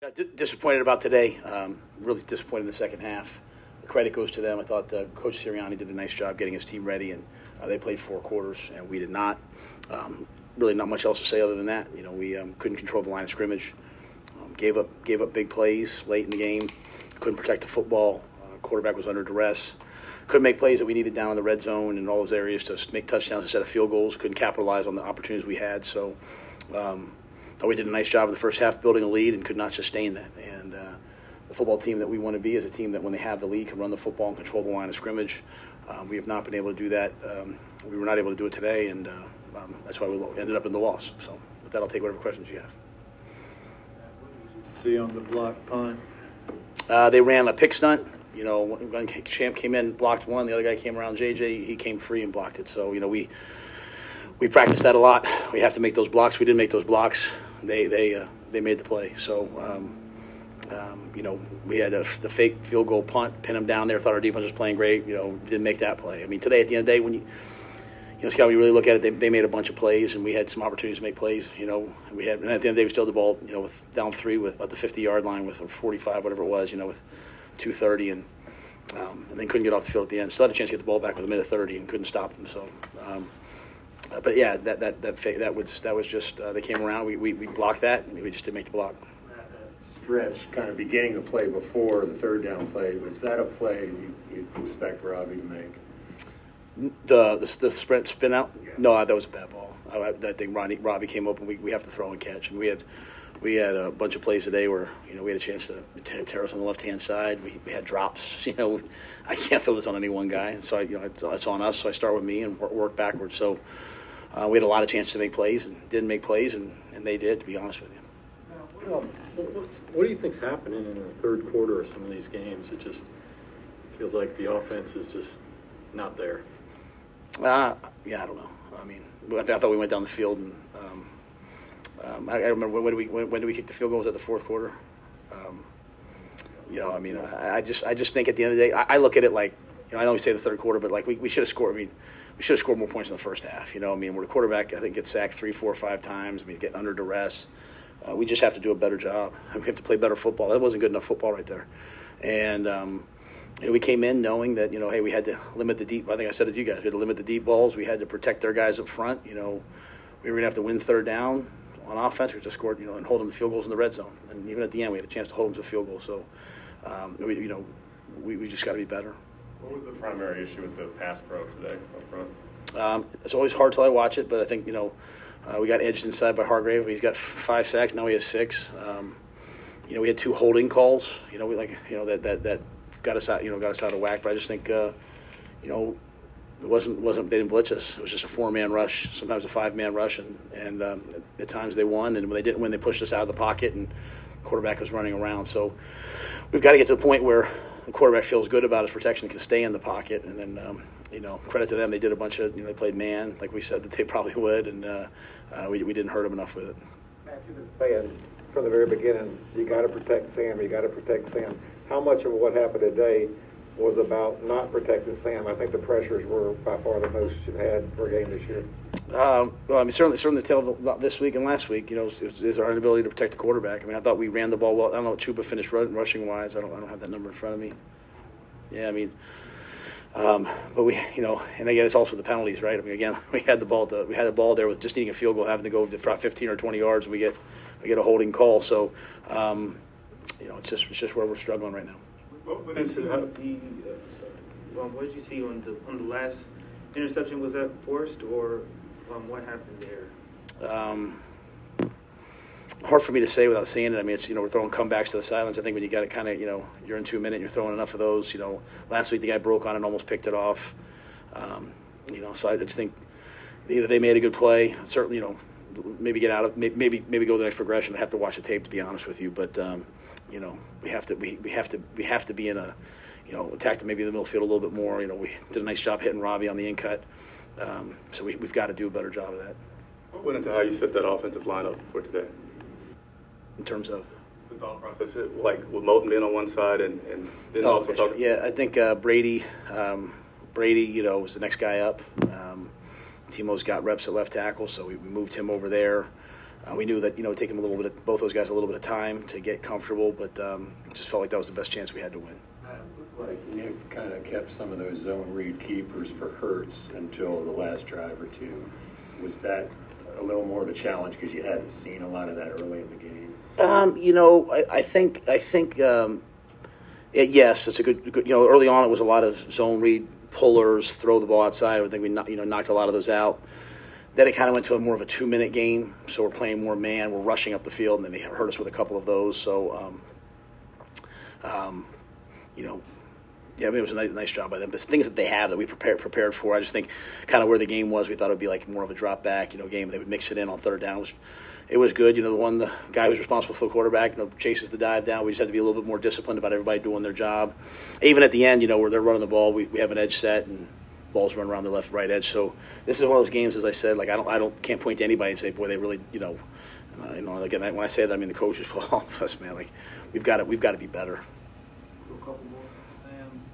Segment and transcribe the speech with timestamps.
[0.00, 1.38] Got d- disappointed about today.
[1.38, 3.40] Um, really disappointed in the second half.
[3.88, 4.60] Credit goes to them.
[4.60, 7.24] I thought uh, Coach Sirianni did a nice job getting his team ready, and
[7.60, 9.38] uh, they played four quarters, and we did not.
[9.90, 11.88] Um, really, not much else to say other than that.
[11.96, 13.74] You know, we um, couldn't control the line of scrimmage.
[14.40, 16.70] Um, gave up gave up big plays late in the game.
[17.18, 18.22] Couldn't protect the football.
[18.44, 19.74] Uh, quarterback was under duress.
[20.28, 22.62] Couldn't make plays that we needed down in the red zone and all those areas
[22.64, 24.16] to make touchdowns instead of field goals.
[24.16, 25.84] Couldn't capitalize on the opportunities we had.
[25.84, 26.14] So.
[27.58, 29.56] Thought we did a nice job in the first half building a lead and could
[29.56, 30.30] not sustain that.
[30.36, 30.92] And uh,
[31.48, 33.40] the football team that we want to be is a team that, when they have
[33.40, 35.42] the lead, can run the football and control the line of scrimmage.
[35.88, 37.12] Um, we have not been able to do that.
[37.28, 37.58] Um,
[37.90, 39.12] we were not able to do it today, and uh,
[39.56, 41.10] um, that's why we ended up in the loss.
[41.18, 42.72] So, with that, I'll take whatever questions you have.
[44.62, 45.98] See on the block punt.
[46.88, 48.06] Uh, they ran a pick stunt.
[48.36, 50.46] You know, one champ came in, blocked one.
[50.46, 51.18] The other guy came around.
[51.18, 52.68] JJ, he came free and blocked it.
[52.68, 53.28] So, you know, we
[54.38, 55.26] we practice that a lot.
[55.52, 56.38] We have to make those blocks.
[56.38, 59.14] We didn't make those blocks they they uh, they made the play.
[59.16, 59.48] So.
[59.60, 59.94] Um,
[60.70, 63.98] um, you know, we had a, the fake field goal punt, pin them down there.
[63.98, 65.06] Thought our defense was playing great.
[65.06, 66.22] You know, didn't make that play.
[66.22, 67.26] I mean, today at the end of the day, when you
[68.18, 69.76] you know, Scott, when you really look at it, they, they made a bunch of
[69.76, 71.50] plays, and we had some opportunities to make plays.
[71.56, 73.14] You know, we had, and at the end of the day, we still had the
[73.14, 76.42] ball, you know, with down three with at the 50 yard line with 45, whatever
[76.42, 77.02] it was, you know, with
[77.58, 78.24] 230, and
[78.96, 80.32] um, and then couldn't get off the field at the end.
[80.32, 82.06] Still had a chance to get the ball back with a minute 30 and couldn't
[82.06, 82.46] stop them.
[82.46, 82.68] So.
[83.06, 83.28] Um,
[84.12, 87.06] uh, but yeah, that that that that was that was just uh, they came around.
[87.06, 88.06] We, we, we blocked that.
[88.06, 88.94] And we just didn't make the block.
[89.80, 92.96] Stretch, kind of beginning the play before the third down play.
[92.96, 95.74] Was that a play you, you expect Robbie to make?
[97.06, 98.50] The the, the sprint spin out?
[98.78, 99.76] No, that was a bad ball.
[99.92, 102.50] I, I think Ronnie, Robbie came up and we, we have to throw and catch.
[102.50, 102.84] And we had
[103.40, 105.82] we had a bunch of plays today where you know we had a chance to
[106.02, 107.42] tear us on the left hand side.
[107.44, 108.46] We, we had drops.
[108.46, 108.80] You know,
[109.26, 111.60] I can't throw this on any one guy, so I, you know it's, it's on
[111.60, 111.76] us.
[111.76, 113.36] So I start with me and work, work backwards.
[113.36, 113.58] So
[114.34, 116.72] uh, we had a lot of chances to make plays and didn't make plays, and,
[116.94, 117.98] and they did, to be honest with you.
[118.86, 119.02] Well,
[119.92, 122.72] what do you think's happening in the third quarter of some of these games?
[122.72, 123.10] It just
[123.98, 125.40] feels like the offense is just
[125.92, 126.42] not there.
[127.42, 128.48] Uh, yeah, I don't know.
[128.80, 131.06] I mean, I, th- I thought we went down the field, and um,
[132.04, 134.06] um, I, I, remember when, did we when, when, did we kick the field goals
[134.06, 134.72] at the fourth quarter?
[135.32, 135.64] Um,
[136.70, 138.68] you know, I mean, I, I, just I just think at the end of the
[138.68, 139.54] day, I, look at it like
[139.90, 141.48] you know I know we say the third quarter, but like we, we should have
[141.48, 141.74] scored.
[141.74, 141.90] I mean
[142.38, 143.74] should have scored more points in the first half.
[143.74, 144.72] You know, I mean, we're the quarterback.
[144.72, 146.42] I think gets sacked three, four, five times.
[146.42, 147.48] I mean, getting under duress.
[148.08, 149.34] Uh, we just have to do a better job.
[149.54, 150.50] We have to play better football.
[150.50, 151.66] That wasn't good enough football right there.
[152.22, 153.06] And um,
[153.60, 155.84] you know, we came in knowing that you know, hey, we had to limit the
[155.84, 156.08] deep.
[156.08, 156.78] I think I said it to you guys.
[156.78, 157.76] We had to limit the deep balls.
[157.76, 159.20] We had to protect their guys up front.
[159.26, 159.62] You know,
[160.22, 161.50] we were to have to win third down
[161.86, 162.34] on offense.
[162.34, 164.12] We just scored, you know, and hold them to field goals in the red zone.
[164.30, 166.04] And even at the end, we had a chance to hold them to field goals.
[166.04, 166.24] So,
[166.84, 167.64] um, we, you know,
[168.22, 169.14] we, we just got to be better.
[169.60, 172.28] What was the primary issue with the pass pro today up front?
[172.76, 174.92] Um, it's always hard till I watch it, but I think you know
[175.46, 176.86] uh, we got edged inside by Hargrave.
[176.86, 178.06] He's got five sacks now.
[178.06, 178.72] He has six.
[178.86, 179.16] Um,
[179.88, 181.18] you know, we had two holding calls.
[181.32, 182.60] You know, we like you know that that that
[183.02, 183.42] got us out.
[183.42, 184.22] You know, got us out of whack.
[184.22, 184.92] But I just think uh,
[185.62, 185.96] you know
[186.60, 187.98] it wasn't wasn't they didn't blitz us.
[187.98, 191.02] It was just a four man rush, sometimes a five man rush, and and um,
[191.38, 192.16] at times they won.
[192.16, 193.88] And when they didn't win, they pushed us out of the pocket, and
[194.44, 195.46] quarterback was running around.
[195.46, 195.72] So
[196.52, 197.48] we've got to get to the point where
[197.88, 200.82] the quarterback feels good about his protection, can stay in the pocket, and then um,
[201.10, 201.90] you know, credit to them.
[201.90, 204.04] They did a bunch of, you know, they played man, like we said that they
[204.14, 205.08] probably would, and uh,
[205.54, 206.76] uh, we, we didn't hurt them enough with it.
[207.24, 208.14] Matt, you've been saying
[208.50, 211.58] from the very beginning, you got to protect Sam, you got to protect Sam.
[211.88, 213.30] How much of what happened today
[213.78, 215.46] was about not protecting Sam?
[215.46, 218.46] I think the pressures were by far the most you've had for a game this
[218.48, 218.64] year.
[219.14, 221.90] Um, well, I mean, certainly, certainly, tell about this week and last week.
[221.90, 223.82] You know, is, is, our inability to protect the quarterback.
[223.82, 224.88] I mean, I thought we ran the ball well.
[224.88, 226.56] I don't know what Chuba finished rushing wise.
[226.56, 227.72] I don't, I don't have that number in front of me.
[228.70, 229.12] Yeah, I mean,
[230.14, 232.78] um, but we, you know, and again, it's also the penalties, right?
[232.78, 234.96] I mean, again, we had the ball, to, we had the ball there with just
[234.96, 237.36] needing a field goal, having to go to 15 or 20 yards, and we get,
[237.82, 238.60] we get a holding call.
[238.60, 238.92] So,
[239.28, 239.78] um,
[240.40, 241.96] you know, it's just, it's just where we're struggling right now.
[242.48, 243.54] What, did you, uh, the,
[244.74, 246.46] what did you see on the on the last
[246.94, 247.42] interception?
[247.42, 248.62] Was that forced, or
[249.14, 249.84] um, what happened
[250.58, 250.70] there?
[250.70, 251.20] Um,
[252.86, 253.98] hard for me to say without seeing it.
[253.98, 255.58] I mean, it's you know we're throwing comebacks to the silence.
[255.58, 257.50] I think when you got it kind of you know you're in two minute, you're
[257.50, 258.32] throwing enough of those.
[258.32, 260.74] You know, last week the guy broke on it, almost picked it off.
[261.34, 261.72] Um,
[262.10, 262.94] you know, so I just think
[263.68, 265.36] either they made a good play, certainly you know
[265.98, 267.94] maybe get out of maybe maybe go to the next progression.
[267.96, 269.86] I have to watch the tape to be honest with you, but um,
[270.30, 272.74] you know we have to we, we have to we have to be in a
[273.26, 275.00] you know attack the maybe the middle field a little bit more.
[275.00, 277.02] You know we did a nice job hitting Robbie on the in cut,
[277.60, 279.56] um, so we, we've got to do a better job of that.
[280.12, 282.28] What went into how you set that offensive lineup for today?
[283.58, 284.06] in terms of
[284.48, 287.92] the thought process, like with Moton being on one side and, and then oh, also
[287.92, 288.20] talking.
[288.20, 290.14] Yeah, I think uh, Brady, um,
[290.54, 292.00] Brady, you know, was the next guy up.
[292.22, 292.47] Um,
[293.30, 296.08] Timo's got reps at left tackle, so we, we moved him over there.
[296.66, 298.48] Uh, we knew that you know take them a little bit, of, both those guys
[298.48, 301.46] a little bit of time to get comfortable, but um, just felt like that was
[301.46, 302.36] the best chance we had to win.
[303.18, 307.50] Like Nick kind of kept some of those zone read keepers for Hurts until the
[307.50, 308.70] last drive or two.
[309.20, 309.68] Was that
[310.18, 312.80] a little more of a challenge because you hadn't seen a lot of that early
[312.80, 313.34] in the game?
[313.58, 316.22] Um, you know, I, I think I think um,
[317.12, 318.26] it, yes, it's a good, good.
[318.26, 320.06] You know, early on it was a lot of zone read
[320.38, 321.82] pullers, throw the ball outside.
[321.82, 323.42] I think we you know knocked a lot of those out.
[324.14, 326.30] Then it kind of went to a more of a two minute game, so we're
[326.30, 327.12] playing more man.
[327.12, 329.36] We're rushing up the field, and then they hurt us with a couple of those.
[329.36, 329.76] So,
[331.44, 331.86] um, um,
[332.56, 332.82] you know,
[333.58, 334.70] yeah, I mean, it was a nice, nice job by them.
[334.70, 336.88] But things that they have that we prepared prepared for, I just think
[337.26, 338.94] kind of where the game was, we thought it would be like more of a
[338.94, 339.90] drop back, you know, game.
[339.90, 340.96] They would mix it in on third down.
[340.96, 341.14] It was,
[341.68, 342.16] it was good.
[342.16, 344.78] You know, the one the guy who's responsible for the quarterback, you know, chases the
[344.78, 345.24] dive down.
[345.24, 347.54] We just have to be a little bit more disciplined about everybody doing their job.
[348.00, 349.98] Even at the end, you know, where they're running the ball, we, we have an
[349.98, 350.68] edge set and
[351.12, 352.28] balls run around the left right edge.
[352.28, 352.54] So
[352.86, 354.80] this is one of those games, as I said, like I don't I don't can't
[354.80, 356.38] point to anybody and say, boy, they really, you know.
[357.00, 359.22] Uh, you know, again, when I say that, I mean the coaches, well, all of
[359.22, 359.54] us, man.
[359.54, 359.70] Like,
[360.12, 361.20] we've got to, we've got to be better.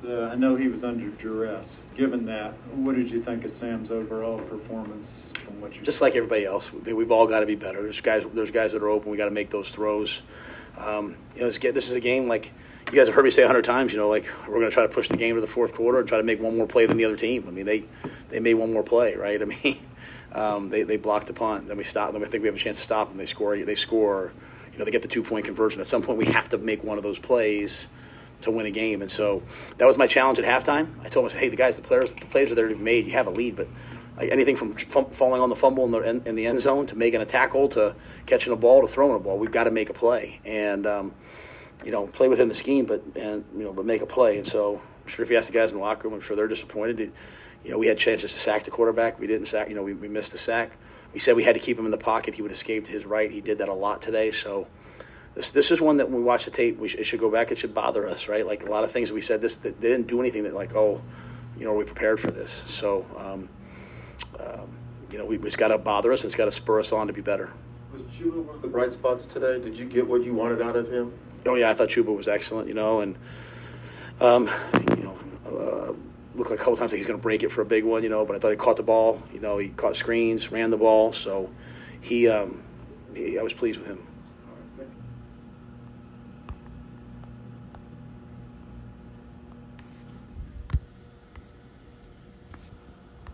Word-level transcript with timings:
Uh, 0.06 0.28
I 0.30 0.34
know 0.34 0.54
he 0.54 0.68
was 0.68 0.84
under 0.84 1.08
duress. 1.08 1.84
Given 1.96 2.26
that, 2.26 2.52
what 2.74 2.94
did 2.94 3.10
you 3.10 3.20
think 3.20 3.44
of 3.44 3.50
Sam's 3.50 3.90
overall 3.90 4.38
performance 4.38 5.32
from 5.36 5.60
what 5.60 5.76
you 5.76 5.82
just 5.82 6.02
like 6.02 6.14
everybody 6.14 6.44
else, 6.44 6.72
we- 6.72 6.92
we've 6.92 7.10
all 7.10 7.26
got 7.26 7.40
to 7.40 7.46
be 7.46 7.54
better. 7.54 7.82
There's 7.82 8.00
guys, 8.00 8.26
there's 8.34 8.50
guys 8.50 8.72
that 8.72 8.82
are 8.82 8.88
open. 8.88 9.10
We 9.10 9.16
got 9.16 9.26
to 9.26 9.30
make 9.30 9.50
those 9.50 9.70
throws. 9.70 10.22
Um, 10.76 11.16
you 11.34 11.40
know, 11.42 11.46
this, 11.50 11.58
this 11.58 11.88
is 11.88 11.96
a 11.96 12.00
game 12.00 12.28
like 12.28 12.52
you 12.92 12.98
guys 12.98 13.06
have 13.06 13.14
heard 13.14 13.24
me 13.24 13.30
say 13.30 13.44
a 13.44 13.46
hundred 13.46 13.64
times. 13.64 13.92
You 13.92 13.98
know, 13.98 14.08
like 14.08 14.26
we're 14.46 14.54
going 14.58 14.66
to 14.66 14.70
try 14.70 14.82
to 14.86 14.92
push 14.92 15.08
the 15.08 15.16
game 15.16 15.36
to 15.36 15.40
the 15.40 15.46
fourth 15.46 15.72
quarter 15.72 16.00
and 16.00 16.08
try 16.08 16.18
to 16.18 16.24
make 16.24 16.40
one 16.40 16.56
more 16.56 16.66
play 16.66 16.84
than 16.86 16.96
the 16.96 17.04
other 17.06 17.16
team. 17.16 17.44
I 17.48 17.50
mean, 17.50 17.64
they 17.64 17.84
they 18.28 18.40
made 18.40 18.54
one 18.54 18.72
more 18.72 18.82
play, 18.82 19.14
right? 19.16 19.40
I 19.42 19.44
mean, 19.46 19.78
um, 20.32 20.68
they 20.68 20.82
they 20.82 20.96
blocked 20.96 21.28
the 21.28 21.32
punt, 21.32 21.68
then 21.68 21.76
we 21.78 21.84
stop 21.84 22.12
them. 22.12 22.22
I 22.22 22.26
think 22.26 22.42
we 22.42 22.48
have 22.48 22.56
a 22.56 22.58
chance 22.58 22.76
to 22.76 22.82
stop 22.82 23.08
them. 23.08 23.16
They 23.16 23.26
score. 23.26 23.56
They 23.56 23.74
score. 23.74 24.32
You 24.72 24.78
know, 24.80 24.84
they 24.84 24.90
get 24.90 25.02
the 25.02 25.08
two 25.08 25.22
point 25.22 25.44
conversion. 25.46 25.80
At 25.80 25.86
some 25.86 26.02
point, 26.02 26.18
we 26.18 26.26
have 26.26 26.48
to 26.50 26.58
make 26.58 26.82
one 26.84 26.98
of 26.98 27.04
those 27.04 27.18
plays 27.20 27.86
to 28.44 28.50
win 28.50 28.66
a 28.66 28.70
game. 28.70 29.02
And 29.02 29.10
so 29.10 29.42
that 29.78 29.86
was 29.86 29.98
my 29.98 30.06
challenge 30.06 30.38
at 30.38 30.44
halftime. 30.44 30.88
I 31.04 31.08
told 31.08 31.30
them, 31.30 31.38
hey, 31.38 31.48
the 31.48 31.56
guys, 31.56 31.76
the 31.76 31.82
players, 31.82 32.12
the 32.12 32.26
plays 32.26 32.50
are 32.50 32.54
there 32.54 32.68
to 32.68 32.74
be 32.74 32.82
made. 32.82 33.06
You 33.06 33.12
have 33.12 33.26
a 33.26 33.30
lead, 33.30 33.56
but 33.56 33.68
anything 34.18 34.56
from 34.56 34.74
falling 34.74 35.42
on 35.42 35.48
the 35.48 35.56
fumble 35.56 35.84
in 35.84 35.90
the, 35.90 36.00
in, 36.00 36.22
in 36.26 36.34
the 36.36 36.46
end 36.46 36.60
zone 36.60 36.86
to 36.86 36.96
making 36.96 37.20
a 37.20 37.26
tackle 37.26 37.68
to 37.70 37.94
catching 38.26 38.52
a 38.52 38.56
ball 38.56 38.80
to 38.80 38.86
throwing 38.86 39.16
a 39.16 39.18
ball, 39.18 39.38
we've 39.38 39.52
got 39.52 39.64
to 39.64 39.70
make 39.70 39.90
a 39.90 39.94
play. 39.94 40.40
And 40.44 40.86
um, 40.86 41.14
you 41.84 41.90
know, 41.90 42.06
play 42.06 42.28
within 42.28 42.48
the 42.48 42.54
scheme, 42.54 42.86
but 42.86 43.02
and 43.16 43.44
you 43.56 43.64
know, 43.64 43.72
but 43.72 43.84
make 43.84 44.02
a 44.02 44.06
play. 44.06 44.38
And 44.38 44.46
so 44.46 44.76
I'm 44.76 45.08
sure 45.08 45.24
if 45.24 45.30
you 45.30 45.36
ask 45.36 45.48
the 45.48 45.52
guys 45.52 45.72
in 45.72 45.78
the 45.78 45.84
locker 45.84 46.08
room, 46.08 46.14
I'm 46.14 46.20
sure 46.20 46.36
they're 46.36 46.48
disappointed. 46.48 47.12
You 47.64 47.70
know, 47.70 47.78
we 47.78 47.86
had 47.86 47.98
chances 47.98 48.32
to 48.32 48.38
sack 48.38 48.64
the 48.64 48.70
quarterback. 48.70 49.18
We 49.18 49.26
didn't 49.26 49.46
sack. 49.46 49.68
You 49.68 49.74
know, 49.74 49.82
we, 49.82 49.94
we 49.94 50.08
missed 50.08 50.32
the 50.32 50.38
sack. 50.38 50.72
We 51.12 51.18
said 51.18 51.36
we 51.36 51.44
had 51.44 51.54
to 51.54 51.60
keep 51.60 51.78
him 51.78 51.84
in 51.84 51.90
the 51.90 51.98
pocket. 51.98 52.34
He 52.34 52.42
would 52.42 52.52
escape 52.52 52.84
to 52.84 52.92
his 52.92 53.06
right. 53.06 53.30
He 53.30 53.40
did 53.40 53.58
that 53.58 53.68
a 53.68 53.74
lot 53.74 54.02
today. 54.02 54.32
So 54.32 54.66
this 55.34 55.50
this 55.50 55.70
is 55.70 55.80
one 55.80 55.96
that 55.96 56.10
when 56.10 56.18
we 56.18 56.24
watch 56.24 56.44
the 56.44 56.50
tape, 56.50 56.78
we 56.78 56.88
sh- 56.88 56.96
it 56.96 57.04
should 57.04 57.20
go 57.20 57.30
back. 57.30 57.50
It 57.50 57.58
should 57.58 57.74
bother 57.74 58.06
us, 58.08 58.28
right? 58.28 58.46
Like 58.46 58.66
a 58.66 58.70
lot 58.70 58.84
of 58.84 58.92
things 58.92 59.12
we 59.12 59.20
said, 59.20 59.40
this 59.40 59.56
that 59.56 59.80
they 59.80 59.88
didn't 59.88 60.06
do 60.06 60.20
anything 60.20 60.44
that 60.44 60.54
like, 60.54 60.74
oh, 60.74 61.02
you 61.58 61.64
know, 61.64 61.72
are 61.72 61.76
we 61.76 61.84
prepared 61.84 62.20
for 62.20 62.30
this? 62.30 62.50
So, 62.50 63.06
um, 63.16 63.48
um, 64.38 64.68
you 65.10 65.18
know, 65.18 65.24
we, 65.24 65.38
it's 65.38 65.56
got 65.56 65.68
to 65.68 65.78
bother 65.78 66.12
us 66.12 66.20
and 66.20 66.26
it's 66.26 66.36
got 66.36 66.46
to 66.46 66.52
spur 66.52 66.80
us 66.80 66.92
on 66.92 67.06
to 67.08 67.12
be 67.12 67.20
better. 67.20 67.50
Was 67.92 68.04
Chuba 68.04 68.44
one 68.44 68.56
of 68.56 68.62
the 68.62 68.68
bright 68.68 68.92
spots 68.92 69.24
today? 69.24 69.60
Did 69.60 69.78
you 69.78 69.84
get 69.84 70.08
what 70.08 70.22
you 70.22 70.34
wanted 70.34 70.60
out 70.60 70.76
of 70.76 70.90
him? 70.92 71.12
Oh 71.46 71.54
yeah, 71.54 71.70
I 71.70 71.74
thought 71.74 71.88
Chuba 71.88 72.14
was 72.16 72.28
excellent, 72.28 72.68
you 72.68 72.74
know, 72.74 73.00
and 73.00 73.16
um, 74.20 74.48
you 74.96 75.02
know, 75.02 75.18
uh, 75.46 75.92
looked 76.34 76.50
like 76.50 76.58
a 76.58 76.62
couple 76.62 76.76
times 76.76 76.92
like 76.92 76.98
he's 76.98 77.06
going 77.06 77.18
to 77.18 77.22
break 77.22 77.42
it 77.42 77.50
for 77.50 77.60
a 77.60 77.66
big 77.66 77.84
one, 77.84 78.02
you 78.02 78.08
know. 78.08 78.24
But 78.24 78.36
I 78.36 78.38
thought 78.38 78.50
he 78.50 78.56
caught 78.56 78.76
the 78.76 78.82
ball, 78.82 79.22
you 79.32 79.40
know, 79.40 79.58
he 79.58 79.68
caught 79.68 79.96
screens, 79.96 80.50
ran 80.50 80.70
the 80.70 80.76
ball, 80.76 81.12
so 81.12 81.50
he, 82.00 82.28
um, 82.28 82.62
he 83.14 83.38
I 83.38 83.42
was 83.42 83.52
pleased 83.52 83.78
with 83.78 83.88
him. 83.88 84.06